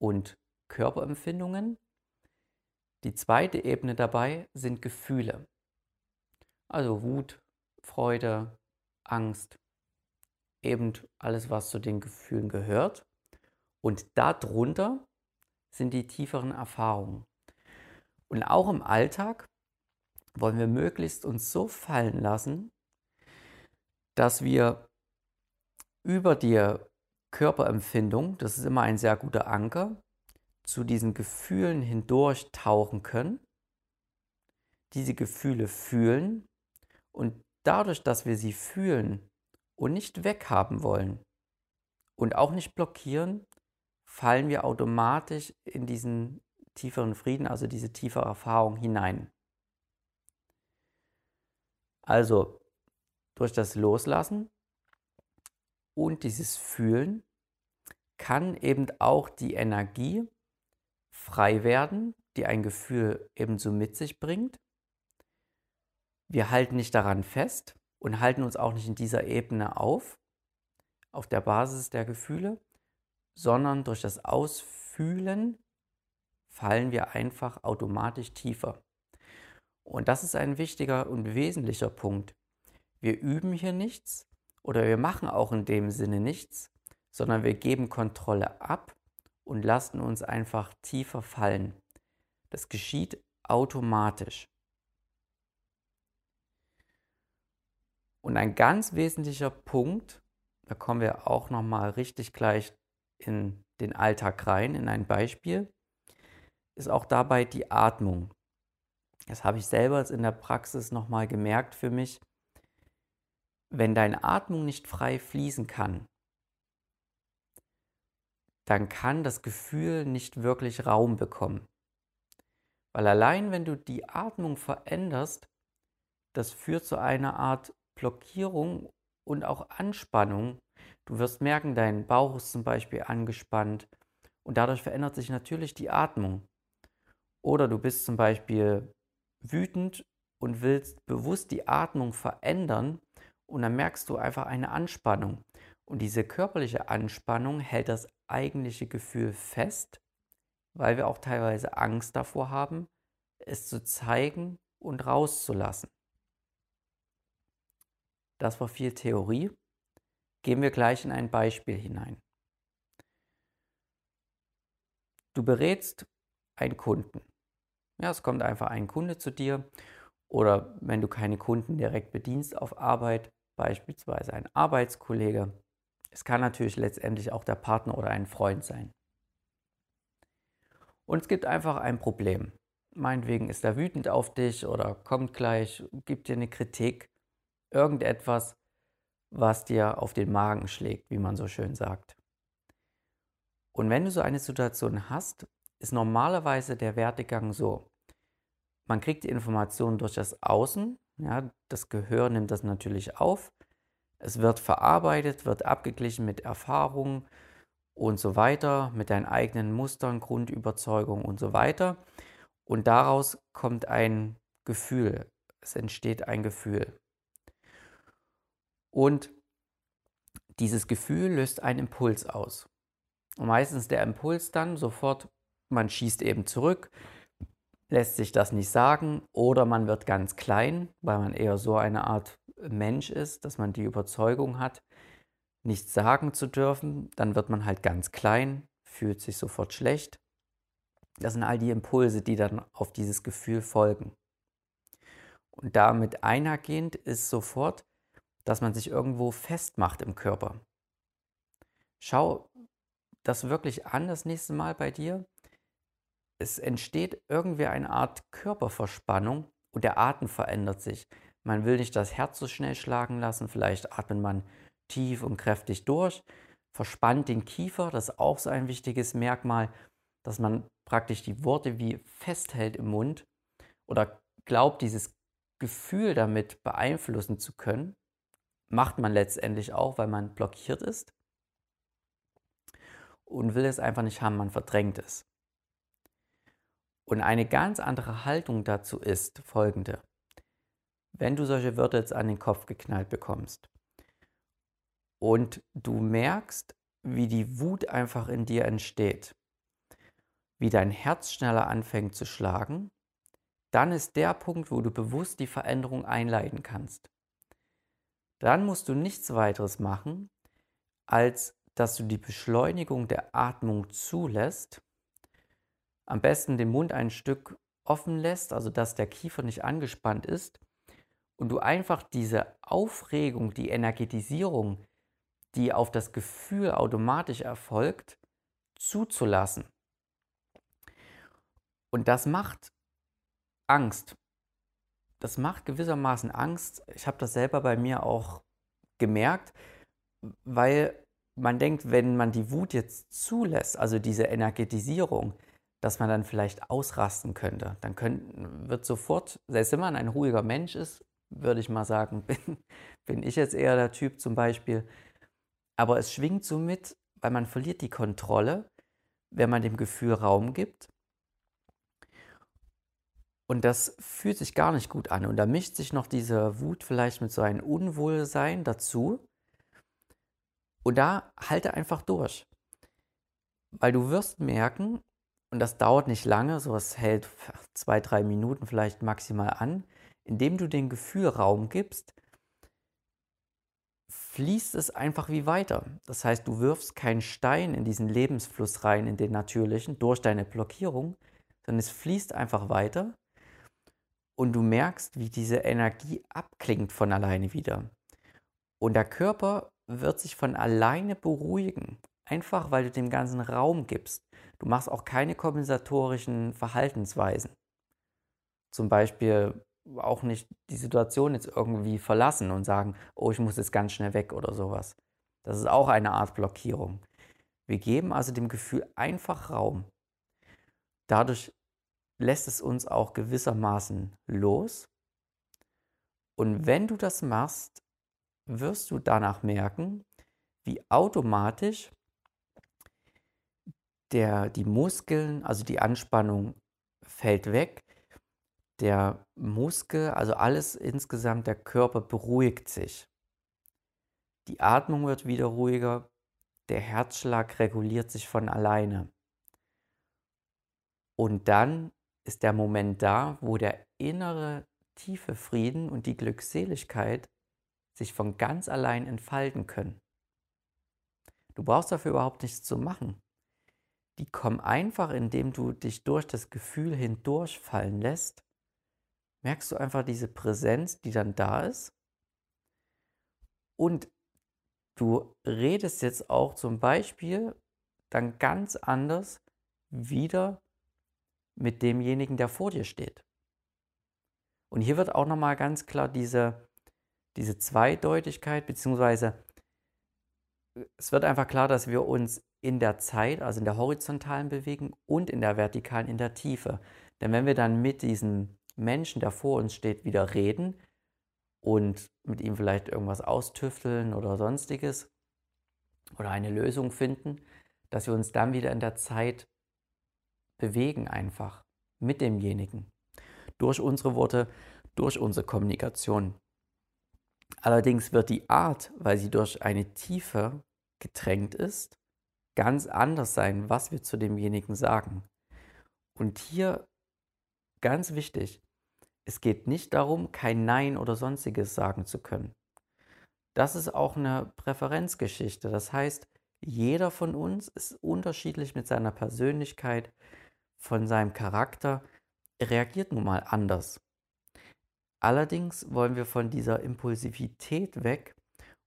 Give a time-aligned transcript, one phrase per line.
[0.00, 0.34] und
[0.68, 1.76] Körperempfindungen.
[3.04, 5.44] Die zweite Ebene dabei sind Gefühle.
[6.68, 7.38] Also Wut,
[7.82, 8.56] Freude,
[9.04, 9.56] Angst,
[10.64, 13.06] eben alles, was zu den Gefühlen gehört.
[13.82, 15.06] Und darunter
[15.74, 17.24] sind die tieferen Erfahrungen.
[18.28, 19.46] Und auch im Alltag
[20.36, 22.70] wollen wir möglichst uns so fallen lassen,
[24.16, 24.86] dass wir
[26.04, 26.76] über die
[27.30, 30.00] Körperempfindung, das ist immer ein sehr guter Anker,
[30.64, 33.40] zu diesen Gefühlen hindurch tauchen können,
[34.94, 36.46] diese Gefühle fühlen
[37.12, 39.28] und dadurch, dass wir sie fühlen
[39.76, 41.24] und nicht weghaben wollen
[42.16, 43.46] und auch nicht blockieren,
[44.04, 46.40] fallen wir automatisch in diesen
[46.74, 49.32] tieferen Frieden, also diese tiefere Erfahrung hinein.
[52.02, 52.60] Also
[53.34, 54.50] durch das Loslassen
[55.94, 57.24] und dieses Fühlen
[58.18, 60.28] kann eben auch die Energie
[61.10, 64.60] frei werden, die ein Gefühl ebenso mit sich bringt.
[66.28, 70.18] Wir halten nicht daran fest und halten uns auch nicht in dieser Ebene auf,
[71.12, 72.60] auf der Basis der Gefühle,
[73.34, 75.58] sondern durch das Ausfühlen
[76.48, 78.82] fallen wir einfach automatisch tiefer.
[79.82, 82.34] Und das ist ein wichtiger und wesentlicher Punkt.
[83.00, 84.26] Wir üben hier nichts
[84.62, 86.70] oder wir machen auch in dem Sinne nichts,
[87.10, 88.96] sondern wir geben Kontrolle ab
[89.44, 91.74] und lassen uns einfach tiefer fallen.
[92.50, 94.48] Das geschieht automatisch.
[98.24, 100.22] Und ein ganz wesentlicher Punkt,
[100.66, 102.72] da kommen wir auch noch mal richtig gleich
[103.18, 105.70] in den Alltag rein, in ein Beispiel,
[106.74, 108.32] ist auch dabei die Atmung.
[109.26, 112.18] Das habe ich selber in der Praxis noch mal gemerkt für mich.
[113.68, 116.06] Wenn deine Atmung nicht frei fließen kann,
[118.66, 121.66] dann kann das Gefühl nicht wirklich Raum bekommen.
[122.94, 125.46] Weil allein wenn du die Atmung veränderst,
[126.34, 128.90] das führt zu einer Art Blockierung
[129.26, 130.58] und auch Anspannung.
[131.06, 133.88] Du wirst merken, dein Bauch ist zum Beispiel angespannt
[134.46, 136.46] und dadurch verändert sich natürlich die Atmung.
[137.44, 138.90] Oder du bist zum Beispiel
[139.42, 140.04] wütend
[140.42, 143.00] und willst bewusst die Atmung verändern
[143.46, 145.42] und dann merkst du einfach eine Anspannung.
[145.86, 149.98] Und diese körperliche Anspannung hält das eigentliche Gefühl fest,
[150.76, 152.86] weil wir auch teilweise Angst davor haben,
[153.44, 155.90] es zu zeigen und rauszulassen.
[158.44, 159.50] Das war viel Theorie.
[160.44, 162.20] Gehen wir gleich in ein Beispiel hinein.
[165.34, 166.04] Du berätst
[166.60, 167.22] einen Kunden.
[168.02, 169.66] Ja, es kommt einfach ein Kunde zu dir
[170.30, 175.50] oder wenn du keine Kunden direkt bedienst auf Arbeit, beispielsweise ein Arbeitskollege.
[176.10, 178.92] Es kann natürlich letztendlich auch der Partner oder ein Freund sein.
[181.06, 182.52] Und es gibt einfach ein Problem.
[182.94, 187.08] Meinetwegen ist er wütend auf dich oder kommt gleich, gibt dir eine Kritik
[187.74, 188.56] irgendetwas,
[189.30, 192.16] was dir auf den Magen schlägt, wie man so schön sagt.
[193.76, 195.46] Und wenn du so eine Situation hast,
[195.80, 197.90] ist normalerweise der Wertegang so.
[198.86, 203.52] Man kriegt die Informationen durch das Außen, ja, das Gehör nimmt das natürlich auf.
[204.18, 207.26] Es wird verarbeitet, wird abgeglichen mit Erfahrungen
[207.94, 211.96] und so weiter, mit deinen eigenen Mustern, Grundüberzeugungen und so weiter.
[212.64, 215.30] Und daraus kommt ein Gefühl.
[215.60, 216.98] Es entsteht ein Gefühl.
[218.94, 219.30] Und
[220.60, 222.68] dieses Gefühl löst einen Impuls aus.
[223.36, 225.28] Und meistens der Impuls dann sofort,
[225.68, 226.92] man schießt eben zurück,
[227.90, 232.06] lässt sich das nicht sagen oder man wird ganz klein, weil man eher so eine
[232.06, 234.80] Art Mensch ist, dass man die Überzeugung hat,
[235.64, 237.10] nichts sagen zu dürfen.
[237.16, 240.20] Dann wird man halt ganz klein, fühlt sich sofort schlecht.
[241.18, 244.12] Das sind all die Impulse, die dann auf dieses Gefühl folgen.
[245.50, 247.84] Und damit einhergehend ist sofort,
[248.44, 250.60] dass man sich irgendwo festmacht im Körper.
[251.98, 252.50] Schau
[253.22, 255.24] das wirklich an das nächste Mal bei dir.
[256.38, 261.06] Es entsteht irgendwie eine Art Körperverspannung und der Atem verändert sich.
[261.46, 264.44] Man will nicht das Herz so schnell schlagen lassen, vielleicht atmet man
[264.88, 266.22] tief und kräftig durch,
[266.76, 269.72] verspannt den Kiefer, das ist auch so ein wichtiges Merkmal,
[270.24, 273.24] dass man praktisch die Worte wie festhält im Mund
[273.88, 275.14] oder glaubt, dieses
[275.60, 277.94] Gefühl damit beeinflussen zu können.
[278.68, 281.14] Macht man letztendlich auch, weil man blockiert ist
[283.24, 285.26] und will es einfach nicht haben, man verdrängt es.
[287.06, 290.02] Und eine ganz andere Haltung dazu ist folgende.
[291.12, 293.68] Wenn du solche Wörter jetzt an den Kopf geknallt bekommst
[295.20, 299.36] und du merkst, wie die Wut einfach in dir entsteht,
[300.58, 302.90] wie dein Herz schneller anfängt zu schlagen,
[303.70, 307.10] dann ist der Punkt, wo du bewusst die Veränderung einleiten kannst.
[308.44, 310.28] Dann musst du nichts weiteres machen,
[311.06, 314.82] als dass du die Beschleunigung der Atmung zulässt,
[316.06, 320.60] am besten den Mund ein Stück offen lässt, also dass der Kiefer nicht angespannt ist
[321.40, 324.84] und du einfach diese Aufregung, die Energetisierung,
[325.54, 328.18] die auf das Gefühl automatisch erfolgt,
[328.78, 329.64] zuzulassen.
[331.90, 332.74] Und das macht
[333.68, 334.16] Angst.
[335.20, 336.82] Das macht gewissermaßen Angst.
[336.94, 338.42] Ich habe das selber bei mir auch
[338.98, 339.52] gemerkt,
[340.44, 341.04] weil
[341.36, 345.34] man denkt, wenn man die Wut jetzt zulässt, also diese Energetisierung,
[345.82, 347.76] dass man dann vielleicht ausrasten könnte.
[347.80, 352.22] Dann könnt, wird sofort, selbst wenn man ein ruhiger Mensch ist, würde ich mal sagen,
[352.26, 352.58] bin,
[353.06, 354.86] bin ich jetzt eher der Typ zum Beispiel.
[355.76, 358.70] Aber es schwingt so mit, weil man verliert die Kontrolle,
[359.30, 360.88] wenn man dem Gefühl Raum gibt.
[363.46, 365.26] Und das fühlt sich gar nicht gut an.
[365.26, 369.20] Und da mischt sich noch diese Wut vielleicht mit so einem Unwohlsein dazu.
[370.82, 372.46] Und da halte einfach durch.
[373.78, 375.00] Weil du wirst merken,
[375.52, 377.28] und das dauert nicht lange, sowas hält
[377.74, 379.84] zwei, drei Minuten vielleicht maximal an,
[380.24, 382.14] indem du dem Gefühl Raum gibst,
[384.10, 385.84] fließt es einfach wie weiter.
[386.06, 390.44] Das heißt, du wirfst keinen Stein in diesen Lebensfluss rein, in den natürlichen, durch deine
[390.44, 391.16] Blockierung,
[391.64, 393.14] sondern es fließt einfach weiter
[394.36, 397.84] und du merkst, wie diese Energie abklingt von alleine wieder.
[398.80, 404.22] Und der Körper wird sich von alleine beruhigen, einfach weil du dem ganzen Raum gibst.
[404.58, 407.50] Du machst auch keine kompensatorischen Verhaltensweisen.
[408.74, 409.62] Zum Beispiel
[409.96, 414.14] auch nicht die Situation jetzt irgendwie verlassen und sagen, oh, ich muss jetzt ganz schnell
[414.14, 414.96] weg oder sowas.
[415.44, 417.00] Das ist auch eine Art Blockierung.
[417.66, 419.84] Wir geben also dem Gefühl einfach Raum.
[421.06, 421.52] Dadurch
[422.18, 424.88] lässt es uns auch gewissermaßen los.
[426.36, 427.82] Und wenn du das machst,
[428.46, 430.04] wirst du danach merken,
[430.64, 431.92] wie automatisch
[434.12, 436.54] der, die Muskeln, also die Anspannung
[437.02, 437.84] fällt weg,
[438.80, 443.08] der Muskel, also alles insgesamt, der Körper beruhigt sich.
[444.48, 446.10] Die Atmung wird wieder ruhiger,
[446.68, 449.10] der Herzschlag reguliert sich von alleine.
[451.16, 451.92] Und dann
[452.24, 457.28] ist der Moment da, wo der innere tiefe Frieden und die Glückseligkeit
[457.94, 460.00] sich von ganz allein entfalten können.
[461.54, 463.20] Du brauchst dafür überhaupt nichts zu machen.
[464.18, 468.44] Die kommen einfach, indem du dich durch das Gefühl hindurchfallen lässt,
[469.42, 471.92] merkst du einfach diese Präsenz, die dann da ist.
[473.76, 474.08] Und
[474.96, 477.54] du redest jetzt auch zum Beispiel
[478.10, 479.40] dann ganz anders
[479.90, 480.62] wieder
[481.56, 483.20] mit demjenigen, der vor dir steht.
[484.72, 486.68] Und hier wird auch nochmal ganz klar diese
[487.36, 489.34] diese Zweideutigkeit, beziehungsweise
[490.96, 494.92] es wird einfach klar, dass wir uns in der Zeit, also in der horizontalen bewegen
[495.06, 496.80] und in der vertikalen, in der Tiefe.
[497.20, 500.80] Denn wenn wir dann mit diesem Menschen, der vor uns steht, wieder reden
[501.60, 505.08] und mit ihm vielleicht irgendwas austüfteln oder sonstiges
[506.18, 507.40] oder eine Lösung finden,
[507.90, 509.46] dass wir uns dann wieder in der Zeit
[510.58, 511.62] bewegen einfach
[512.00, 512.90] mit demjenigen.
[513.58, 514.48] Durch unsere Worte,
[514.94, 516.34] durch unsere Kommunikation.
[517.60, 520.62] Allerdings wird die Art, weil sie durch eine Tiefe
[521.00, 521.96] getränkt ist,
[522.56, 525.22] ganz anders sein, was wir zu demjenigen sagen.
[526.18, 526.86] Und hier
[527.80, 528.60] ganz wichtig,
[529.26, 532.52] es geht nicht darum, kein Nein oder sonstiges sagen zu können.
[533.56, 535.70] Das ist auch eine Präferenzgeschichte.
[535.70, 536.26] Das heißt,
[536.64, 540.12] jeder von uns ist unterschiedlich mit seiner Persönlichkeit,
[540.78, 542.02] von seinem Charakter
[542.62, 544.00] reagiert nun mal anders.
[545.20, 548.34] Allerdings wollen wir von dieser Impulsivität weg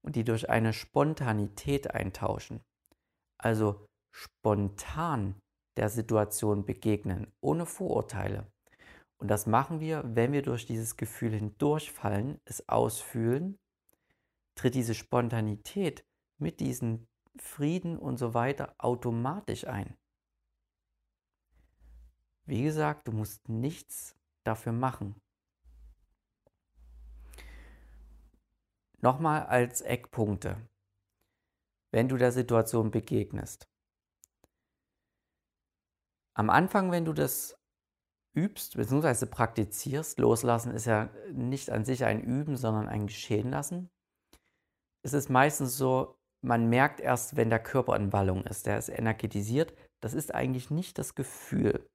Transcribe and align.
und 0.04 0.16
die 0.16 0.24
durch 0.24 0.50
eine 0.50 0.74
Spontanität 0.74 1.92
eintauschen. 1.94 2.62
Also 3.40 3.86
spontan 4.12 5.36
der 5.78 5.90
Situation 5.90 6.66
begegnen, 6.66 7.32
ohne 7.42 7.66
Vorurteile. 7.66 8.48
Und 9.20 9.30
das 9.30 9.48
machen 9.48 9.80
wir, 9.80 10.04
wenn 10.06 10.32
wir 10.32 10.44
durch 10.44 10.66
dieses 10.66 10.96
Gefühl 10.96 11.34
hindurchfallen, 11.34 12.40
es 12.46 12.68
ausfühlen, 12.70 13.58
tritt 14.56 14.76
diese 14.76 14.94
Spontanität 14.94 16.04
mit 16.40 16.60
diesem 16.60 17.08
Frieden 17.40 17.98
und 17.98 18.18
so 18.18 18.34
weiter 18.34 18.76
automatisch 18.78 19.66
ein. 19.68 19.96
Wie 22.48 22.64
gesagt, 22.64 23.10
du 23.10 23.12
musst 23.12 23.50
nichts 23.50 24.16
dafür 24.46 24.72
machen. 24.72 25.20
Nochmal 29.02 29.46
als 29.46 29.82
Eckpunkte, 29.82 30.58
wenn 31.92 32.08
du 32.08 32.16
der 32.16 32.32
Situation 32.32 32.90
begegnest. 32.90 33.70
Am 36.36 36.50
Anfang, 36.50 36.90
wenn 36.90 37.04
du 37.04 37.12
das 37.12 37.60
übst 38.34 38.78
bzw. 38.78 39.26
praktizierst, 39.26 40.18
loslassen 40.18 40.72
ist 40.72 40.86
ja 40.86 41.10
nicht 41.34 41.70
an 41.70 41.84
sich 41.84 42.06
ein 42.06 42.22
Üben, 42.22 42.56
sondern 42.56 42.88
ein 42.88 43.08
Geschehen 43.08 43.52
lassen, 43.52 43.90
ist 45.04 45.14
es 45.14 45.28
meistens 45.28 45.76
so, 45.76 46.18
man 46.42 46.70
merkt 46.70 47.02
erst, 47.02 47.36
wenn 47.36 47.50
der 47.50 47.62
Körper 47.62 47.98
in 47.98 48.14
Wallung 48.14 48.46
ist, 48.46 48.68
der 48.68 48.78
ist 48.78 48.90
energetisiert. 48.90 49.74
Das 50.00 50.14
ist 50.14 50.34
eigentlich 50.34 50.70
nicht 50.70 50.98
das 50.98 51.14
Gefühl. 51.14 51.90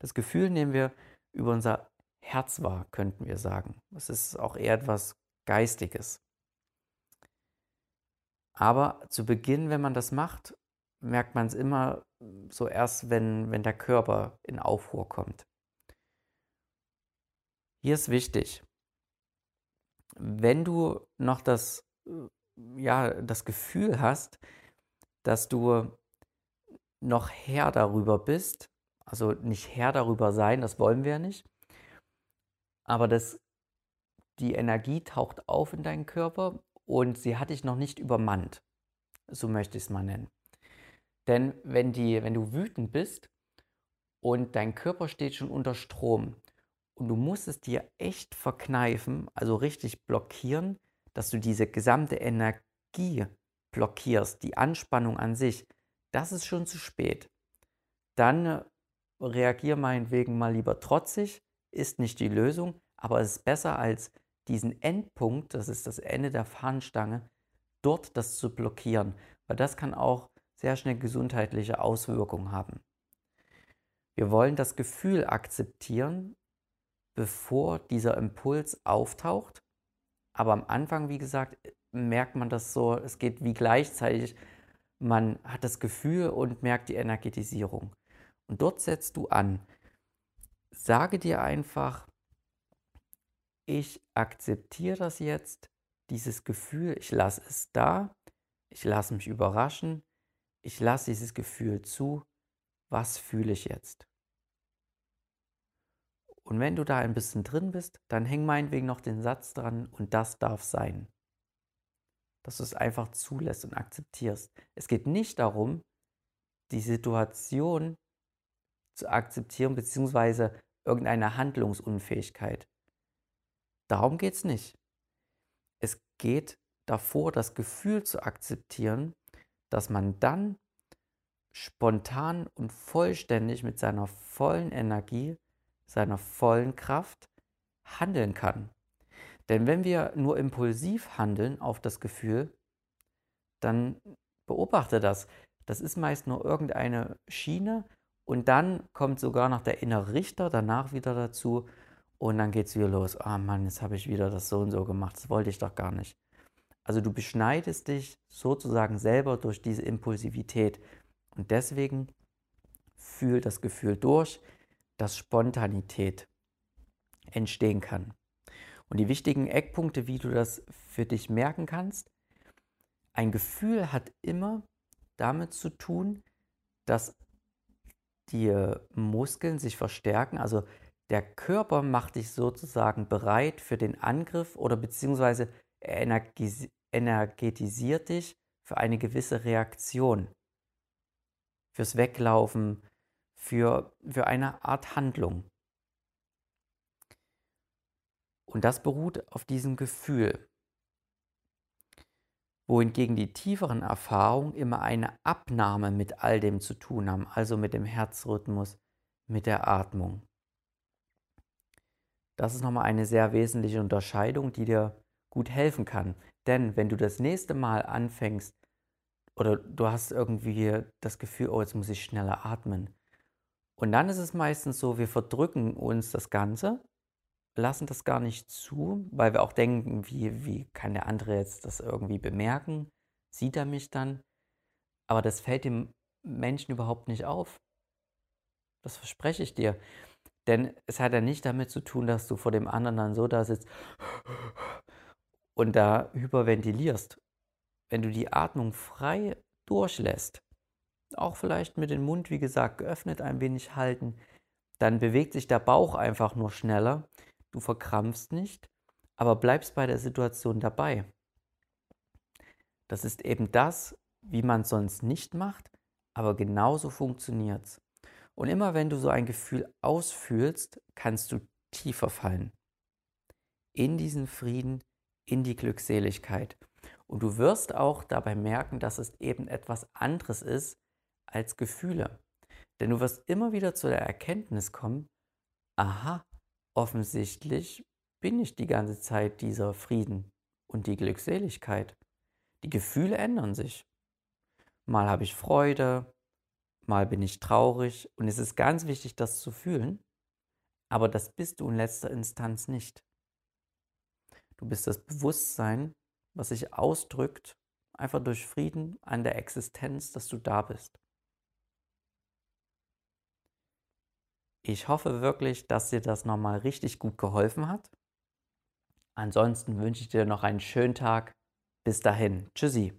Das 0.00 0.14
Gefühl 0.14 0.50
nehmen 0.50 0.72
wir 0.72 0.92
über 1.32 1.52
unser 1.52 1.90
Herz 2.22 2.62
wahr, 2.62 2.86
könnten 2.90 3.26
wir 3.26 3.38
sagen. 3.38 3.80
Es 3.94 4.08
ist 4.08 4.36
auch 4.36 4.56
eher 4.56 4.74
etwas 4.74 5.14
Geistiges. 5.46 6.20
Aber 8.54 9.06
zu 9.08 9.24
Beginn, 9.24 9.70
wenn 9.70 9.80
man 9.80 9.94
das 9.94 10.12
macht, 10.12 10.54
merkt 11.02 11.34
man 11.34 11.46
es 11.46 11.54
immer 11.54 12.02
so 12.50 12.68
erst, 12.68 13.08
wenn, 13.08 13.50
wenn 13.50 13.62
der 13.62 13.76
Körper 13.76 14.38
in 14.42 14.58
Aufruhr 14.58 15.08
kommt. 15.08 15.46
Hier 17.82 17.94
ist 17.94 18.10
wichtig, 18.10 18.62
wenn 20.16 20.64
du 20.64 21.00
noch 21.18 21.40
das, 21.40 21.82
ja, 22.76 23.22
das 23.22 23.44
Gefühl 23.44 24.00
hast, 24.00 24.38
dass 25.24 25.48
du 25.48 25.90
noch 27.02 27.30
Herr 27.30 27.72
darüber 27.72 28.18
bist, 28.18 28.69
also 29.10 29.32
nicht 29.32 29.74
Herr 29.74 29.92
darüber 29.92 30.32
sein, 30.32 30.60
das 30.60 30.78
wollen 30.78 31.04
wir 31.04 31.12
ja 31.12 31.18
nicht, 31.18 31.44
aber 32.84 33.08
das 33.08 33.40
die 34.38 34.54
Energie 34.54 35.02
taucht 35.02 35.48
auf 35.48 35.72
in 35.72 35.82
deinen 35.82 36.06
Körper 36.06 36.62
und 36.86 37.18
sie 37.18 37.36
hat 37.36 37.50
dich 37.50 37.62
noch 37.62 37.76
nicht 37.76 37.98
übermannt. 37.98 38.62
So 39.28 39.48
möchte 39.48 39.76
ich 39.76 39.84
es 39.84 39.90
mal 39.90 40.02
nennen. 40.02 40.28
Denn 41.28 41.54
wenn, 41.62 41.92
die, 41.92 42.22
wenn 42.22 42.34
du 42.34 42.52
wütend 42.52 42.90
bist 42.90 43.30
und 44.20 44.56
dein 44.56 44.74
Körper 44.74 45.08
steht 45.08 45.34
schon 45.34 45.50
unter 45.50 45.74
Strom 45.74 46.36
und 46.94 47.08
du 47.08 47.16
musst 47.16 47.48
es 47.48 47.60
dir 47.60 47.88
echt 47.98 48.34
verkneifen, 48.34 49.28
also 49.34 49.54
richtig 49.54 50.04
blockieren, 50.06 50.78
dass 51.12 51.30
du 51.30 51.38
diese 51.38 51.66
gesamte 51.66 52.16
Energie 52.16 53.26
blockierst, 53.72 54.42
die 54.42 54.56
Anspannung 54.56 55.18
an 55.18 55.36
sich, 55.36 55.66
das 56.12 56.32
ist 56.32 56.46
schon 56.46 56.66
zu 56.66 56.78
spät. 56.78 57.30
Dann 58.16 58.64
reagier 59.20 59.76
meinetwegen 59.76 60.38
mal 60.38 60.52
lieber 60.52 60.80
trotzig, 60.80 61.42
ist 61.72 61.98
nicht 61.98 62.20
die 62.20 62.28
Lösung, 62.28 62.80
aber 62.96 63.20
es 63.20 63.36
ist 63.36 63.44
besser 63.44 63.78
als 63.78 64.12
diesen 64.48 64.80
Endpunkt, 64.82 65.54
das 65.54 65.68
ist 65.68 65.86
das 65.86 65.98
Ende 65.98 66.30
der 66.30 66.44
Fahnenstange, 66.44 67.28
dort 67.82 68.16
das 68.16 68.36
zu 68.36 68.54
blockieren, 68.54 69.14
weil 69.46 69.56
das 69.56 69.76
kann 69.76 69.94
auch 69.94 70.30
sehr 70.56 70.76
schnell 70.76 70.98
gesundheitliche 70.98 71.80
Auswirkungen 71.80 72.52
haben. 72.52 72.80
Wir 74.16 74.30
wollen 74.30 74.56
das 74.56 74.76
Gefühl 74.76 75.24
akzeptieren, 75.26 76.36
bevor 77.14 77.78
dieser 77.78 78.16
Impuls 78.16 78.84
auftaucht. 78.84 79.62
Aber 80.36 80.52
am 80.52 80.64
Anfang, 80.66 81.08
wie 81.08 81.18
gesagt, 81.18 81.56
merkt 81.92 82.36
man 82.36 82.50
das 82.50 82.72
so, 82.72 82.96
es 82.96 83.18
geht 83.18 83.42
wie 83.42 83.54
gleichzeitig, 83.54 84.34
man 84.98 85.38
hat 85.44 85.64
das 85.64 85.80
Gefühl 85.80 86.28
und 86.28 86.62
merkt 86.62 86.88
die 86.88 86.94
Energetisierung. 86.96 87.90
Und 88.50 88.60
dort 88.62 88.80
setzt 88.80 89.16
du 89.16 89.28
an. 89.28 89.64
Sage 90.72 91.20
dir 91.20 91.40
einfach, 91.40 92.08
ich 93.64 94.02
akzeptiere 94.14 94.96
das 94.96 95.20
jetzt, 95.20 95.70
dieses 96.10 96.42
Gefühl, 96.42 96.96
ich 96.98 97.12
lasse 97.12 97.42
es 97.46 97.70
da, 97.70 98.12
ich 98.68 98.82
lasse 98.82 99.14
mich 99.14 99.28
überraschen, 99.28 100.02
ich 100.62 100.80
lasse 100.80 101.12
dieses 101.12 101.32
Gefühl 101.32 101.82
zu, 101.82 102.24
was 102.90 103.18
fühle 103.18 103.52
ich 103.52 103.66
jetzt? 103.66 104.08
Und 106.42 106.58
wenn 106.58 106.74
du 106.74 106.82
da 106.82 106.98
ein 106.98 107.14
bisschen 107.14 107.44
drin 107.44 107.70
bist, 107.70 108.00
dann 108.08 108.26
häng 108.26 108.44
meinetwegen 108.44 108.86
noch 108.86 109.00
den 109.00 109.22
Satz 109.22 109.54
dran 109.54 109.86
und 109.86 110.12
das 110.12 110.40
darf 110.40 110.64
sein. 110.64 111.06
Dass 112.44 112.56
du 112.56 112.64
es 112.64 112.74
einfach 112.74 113.12
zulässt 113.12 113.64
und 113.64 113.74
akzeptierst. 113.74 114.52
Es 114.74 114.88
geht 114.88 115.06
nicht 115.06 115.38
darum, 115.38 115.82
die 116.72 116.80
Situation 116.80 117.96
zu 119.00 119.10
akzeptieren, 119.10 119.74
beziehungsweise 119.74 120.54
irgendeine 120.86 121.36
Handlungsunfähigkeit. 121.36 122.66
Darum 123.88 124.18
geht 124.18 124.34
es 124.34 124.44
nicht. 124.44 124.78
Es 125.80 125.98
geht 126.18 126.54
davor, 126.86 127.32
das 127.32 127.54
Gefühl 127.54 128.04
zu 128.04 128.22
akzeptieren, 128.22 129.12
dass 129.70 129.90
man 129.90 130.18
dann 130.20 130.56
spontan 131.52 132.48
und 132.54 132.72
vollständig 132.72 133.62
mit 133.62 133.78
seiner 133.78 134.06
vollen 134.06 134.70
Energie, 134.70 135.36
seiner 135.86 136.18
vollen 136.18 136.76
Kraft 136.76 137.28
handeln 137.84 138.34
kann. 138.34 138.70
Denn 139.48 139.66
wenn 139.66 139.82
wir 139.82 140.12
nur 140.14 140.38
impulsiv 140.38 141.18
handeln 141.18 141.60
auf 141.60 141.80
das 141.80 141.98
Gefühl, 141.98 142.52
dann 143.60 144.00
beobachte 144.46 145.00
das. 145.00 145.26
Das 145.66 145.80
ist 145.80 145.96
meist 145.96 146.26
nur 146.26 146.44
irgendeine 146.44 147.16
Schiene 147.28 147.84
und 148.30 148.46
dann 148.46 148.84
kommt 148.92 149.18
sogar 149.18 149.48
noch 149.48 149.60
der 149.60 149.82
innere 149.82 150.12
Richter 150.12 150.50
danach 150.50 150.92
wieder 150.92 151.16
dazu 151.16 151.66
und 152.18 152.38
dann 152.38 152.52
geht 152.52 152.68
es 152.68 152.76
wieder 152.76 152.86
los. 152.86 153.16
Ah 153.16 153.34
oh 153.34 153.38
Mann, 153.38 153.64
jetzt 153.64 153.82
habe 153.82 153.96
ich 153.96 154.08
wieder 154.08 154.30
das 154.30 154.48
so 154.48 154.60
und 154.60 154.70
so 154.70 154.84
gemacht. 154.84 155.16
Das 155.16 155.28
wollte 155.28 155.50
ich 155.50 155.58
doch 155.58 155.74
gar 155.74 155.90
nicht. 155.90 156.16
Also 156.84 157.00
du 157.00 157.12
beschneidest 157.12 157.88
dich 157.88 158.20
sozusagen 158.28 158.98
selber 158.98 159.36
durch 159.36 159.62
diese 159.62 159.82
Impulsivität. 159.82 160.80
Und 161.30 161.50
deswegen 161.50 162.06
fühl 162.94 163.40
das 163.40 163.60
Gefühl 163.60 163.96
durch, 163.96 164.40
dass 164.96 165.16
Spontanität 165.16 166.28
entstehen 167.32 167.80
kann. 167.80 168.14
Und 168.90 168.98
die 168.98 169.08
wichtigen 169.08 169.48
Eckpunkte, 169.48 170.06
wie 170.06 170.18
du 170.18 170.30
das 170.30 170.62
für 170.86 171.04
dich 171.04 171.30
merken 171.30 171.66
kannst, 171.66 172.08
ein 173.12 173.32
Gefühl 173.32 173.90
hat 173.92 174.12
immer 174.22 174.62
damit 175.16 175.52
zu 175.52 175.70
tun, 175.70 176.22
dass 176.86 177.16
die 178.32 178.74
Muskeln 178.94 179.58
sich 179.58 179.76
verstärken, 179.76 180.38
also 180.38 180.64
der 181.10 181.22
Körper 181.22 181.82
macht 181.82 182.14
dich 182.14 182.30
sozusagen 182.30 183.08
bereit 183.08 183.60
für 183.60 183.76
den 183.76 184.00
Angriff 184.00 184.54
oder 184.56 184.76
beziehungsweise 184.76 185.52
er 185.80 186.02
energetisiert 186.92 188.08
dich 188.08 188.36
für 188.64 188.76
eine 188.76 188.98
gewisse 188.98 189.44
Reaktion, 189.44 190.28
fürs 191.74 191.96
Weglaufen, 191.96 192.86
für, 193.36 193.92
für 194.08 194.26
eine 194.26 194.62
Art 194.64 194.94
Handlung. 194.94 195.48
Und 198.46 198.64
das 198.64 198.82
beruht 198.82 199.26
auf 199.32 199.44
diesem 199.44 199.76
Gefühl, 199.76 200.49
wohingegen 202.70 203.16
die 203.16 203.32
tieferen 203.32 203.82
Erfahrungen 203.82 204.54
immer 204.54 204.80
eine 204.80 205.12
Abnahme 205.24 205.90
mit 205.90 206.22
all 206.22 206.38
dem 206.38 206.60
zu 206.60 206.74
tun 206.74 207.10
haben, 207.10 207.26
also 207.26 207.56
mit 207.56 207.74
dem 207.74 207.84
Herzrhythmus, 207.84 208.78
mit 209.26 209.46
der 209.46 209.66
Atmung. 209.66 210.22
Das 212.36 212.54
ist 212.54 212.62
nochmal 212.62 212.84
eine 212.84 213.06
sehr 213.06 213.32
wesentliche 213.32 213.80
Unterscheidung, 213.80 214.52
die 214.52 214.66
dir 214.66 214.96
gut 215.30 215.50
helfen 215.50 215.84
kann. 215.84 216.14
Denn 216.46 216.76
wenn 216.76 216.88
du 216.88 216.96
das 216.96 217.18
nächste 217.18 217.54
Mal 217.54 217.84
anfängst 217.84 218.54
oder 219.34 219.56
du 219.56 219.88
hast 219.88 220.12
irgendwie 220.12 220.84
das 221.00 221.18
Gefühl, 221.18 221.48
oh, 221.48 221.60
jetzt 221.60 221.74
muss 221.74 221.88
ich 221.88 222.04
schneller 222.04 222.46
atmen. 222.46 222.88
Und 223.74 223.90
dann 223.90 224.08
ist 224.08 224.18
es 224.18 224.32
meistens 224.32 224.78
so, 224.78 224.96
wir 224.96 225.08
verdrücken 225.08 225.74
uns 225.74 226.12
das 226.12 226.30
Ganze, 226.30 226.80
lassen 227.56 227.86
das 227.86 228.04
gar 228.04 228.20
nicht 228.20 228.50
zu, 228.50 229.08
weil 229.10 229.32
wir 229.32 229.42
auch 229.42 229.52
denken, 229.52 230.06
wie, 230.06 230.44
wie 230.44 230.66
kann 230.72 230.94
der 230.94 231.06
andere 231.06 231.36
jetzt 231.36 231.64
das 231.64 231.80
irgendwie 231.80 232.18
bemerken? 232.18 232.90
Sieht 233.34 233.56
er 233.56 233.64
mich 233.64 233.90
dann? 233.90 234.20
Aber 235.08 235.22
das 235.22 235.40
fällt 235.40 235.64
dem 235.64 235.92
Menschen 236.22 236.72
überhaupt 236.72 237.08
nicht 237.08 237.24
auf. 237.24 237.60
Das 238.82 238.96
verspreche 238.96 239.42
ich 239.42 239.54
dir. 239.54 239.78
Denn 240.46 240.74
es 240.86 241.00
hat 241.00 241.12
ja 241.12 241.20
nicht 241.20 241.44
damit 241.44 241.70
zu 241.70 241.80
tun, 241.80 242.06
dass 242.06 242.26
du 242.26 242.36
vor 242.36 242.52
dem 242.52 242.66
anderen 242.66 242.96
dann 242.96 243.14
so 243.14 243.26
da 243.26 243.44
sitzt 243.44 243.68
und 245.54 245.76
da 245.76 246.10
hyperventilierst. 246.14 247.18
Wenn 247.90 248.02
du 248.02 248.10
die 248.10 248.32
Atmung 248.32 248.72
frei 248.72 249.36
durchlässt, 249.66 250.42
auch 251.16 251.36
vielleicht 251.36 251.76
mit 251.76 251.90
dem 251.90 252.04
Mund, 252.04 252.30
wie 252.30 252.38
gesagt, 252.38 252.78
geöffnet 252.78 253.20
ein 253.20 253.40
wenig 253.40 253.74
halten, 253.74 254.16
dann 254.78 254.98
bewegt 254.98 255.34
sich 255.34 255.46
der 255.46 255.58
Bauch 255.58 255.94
einfach 255.94 256.34
nur 256.34 256.50
schneller. 256.50 257.08
Du 257.52 257.60
verkrampfst 257.60 258.32
nicht, 258.32 258.68
aber 259.16 259.36
bleibst 259.36 259.74
bei 259.74 259.86
der 259.86 259.98
Situation 259.98 260.60
dabei. 260.60 261.04
Das 262.88 263.04
ist 263.04 263.24
eben 263.24 263.52
das, 263.52 263.96
wie 264.22 264.42
man 264.42 264.64
sonst 264.64 265.02
nicht 265.02 265.34
macht, 265.34 265.70
aber 266.14 266.34
genauso 266.34 266.90
funktioniert 266.90 267.64
es. 267.64 267.80
Und 268.34 268.48
immer 268.48 268.74
wenn 268.74 268.90
du 268.90 268.96
so 268.96 269.08
ein 269.08 269.26
Gefühl 269.26 269.72
ausfühlst, 269.82 270.80
kannst 270.94 271.32
du 271.32 271.40
tiefer 271.70 272.10
fallen. 272.10 272.52
In 273.72 273.98
diesen 273.98 274.26
Frieden, 274.26 274.82
in 275.26 275.44
die 275.44 275.56
Glückseligkeit. 275.56 276.56
Und 277.06 277.22
du 277.22 277.36
wirst 277.36 277.74
auch 277.74 278.04
dabei 278.04 278.34
merken, 278.34 278.78
dass 278.78 278.98
es 278.98 279.12
eben 279.20 279.48
etwas 279.48 279.86
anderes 279.94 280.42
ist 280.42 280.78
als 281.26 281.56
Gefühle. 281.56 282.18
Denn 282.80 282.90
du 282.90 283.00
wirst 283.00 283.28
immer 283.28 283.52
wieder 283.52 283.74
zu 283.74 283.88
der 283.88 284.00
Erkenntnis 284.00 284.72
kommen, 284.72 285.06
aha, 285.76 286.24
offensichtlich 286.74 287.84
bin 288.20 288.40
ich 288.40 288.56
die 288.56 288.66
ganze 288.66 289.00
Zeit 289.00 289.40
dieser 289.40 289.74
Frieden 289.74 290.30
und 290.70 290.86
die 290.86 290.96
Glückseligkeit. 290.96 291.96
Die 292.64 292.70
Gefühle 292.70 293.16
ändern 293.16 293.54
sich. 293.54 293.86
Mal 294.86 295.08
habe 295.08 295.24
ich 295.24 295.34
Freude, 295.34 296.12
mal 296.86 297.06
bin 297.06 297.22
ich 297.22 297.40
traurig 297.40 298.10
und 298.16 298.28
es 298.28 298.38
ist 298.38 298.56
ganz 298.56 298.86
wichtig, 298.86 299.16
das 299.16 299.40
zu 299.40 299.50
fühlen, 299.50 300.02
aber 300.90 301.08
das 301.08 301.32
bist 301.32 301.60
du 301.60 301.68
in 301.68 301.76
letzter 301.76 302.10
Instanz 302.10 302.68
nicht. 302.68 303.02
Du 304.56 304.66
bist 304.66 304.86
das 304.86 305.04
Bewusstsein, 305.04 305.94
was 306.34 306.48
sich 306.48 306.74
ausdrückt, 306.74 307.56
einfach 307.96 308.22
durch 308.22 308.46
Frieden 308.46 308.98
an 309.02 309.24
der 309.24 309.36
Existenz, 309.36 310.12
dass 310.12 310.28
du 310.28 310.36
da 310.36 310.62
bist. 310.62 310.98
Ich 314.62 314.88
hoffe 314.88 315.20
wirklich, 315.20 315.66
dass 315.66 315.90
dir 315.90 316.00
das 316.00 316.24
nochmal 316.24 316.58
richtig 316.60 316.98
gut 316.98 317.18
geholfen 317.18 317.68
hat. 317.68 317.90
Ansonsten 319.14 319.78
wünsche 319.78 320.02
ich 320.02 320.08
dir 320.08 320.24
noch 320.24 320.42
einen 320.42 320.60
schönen 320.60 320.94
Tag. 320.94 321.32
Bis 321.84 322.00
dahin. 322.00 322.48
Tschüssi. 322.54 322.98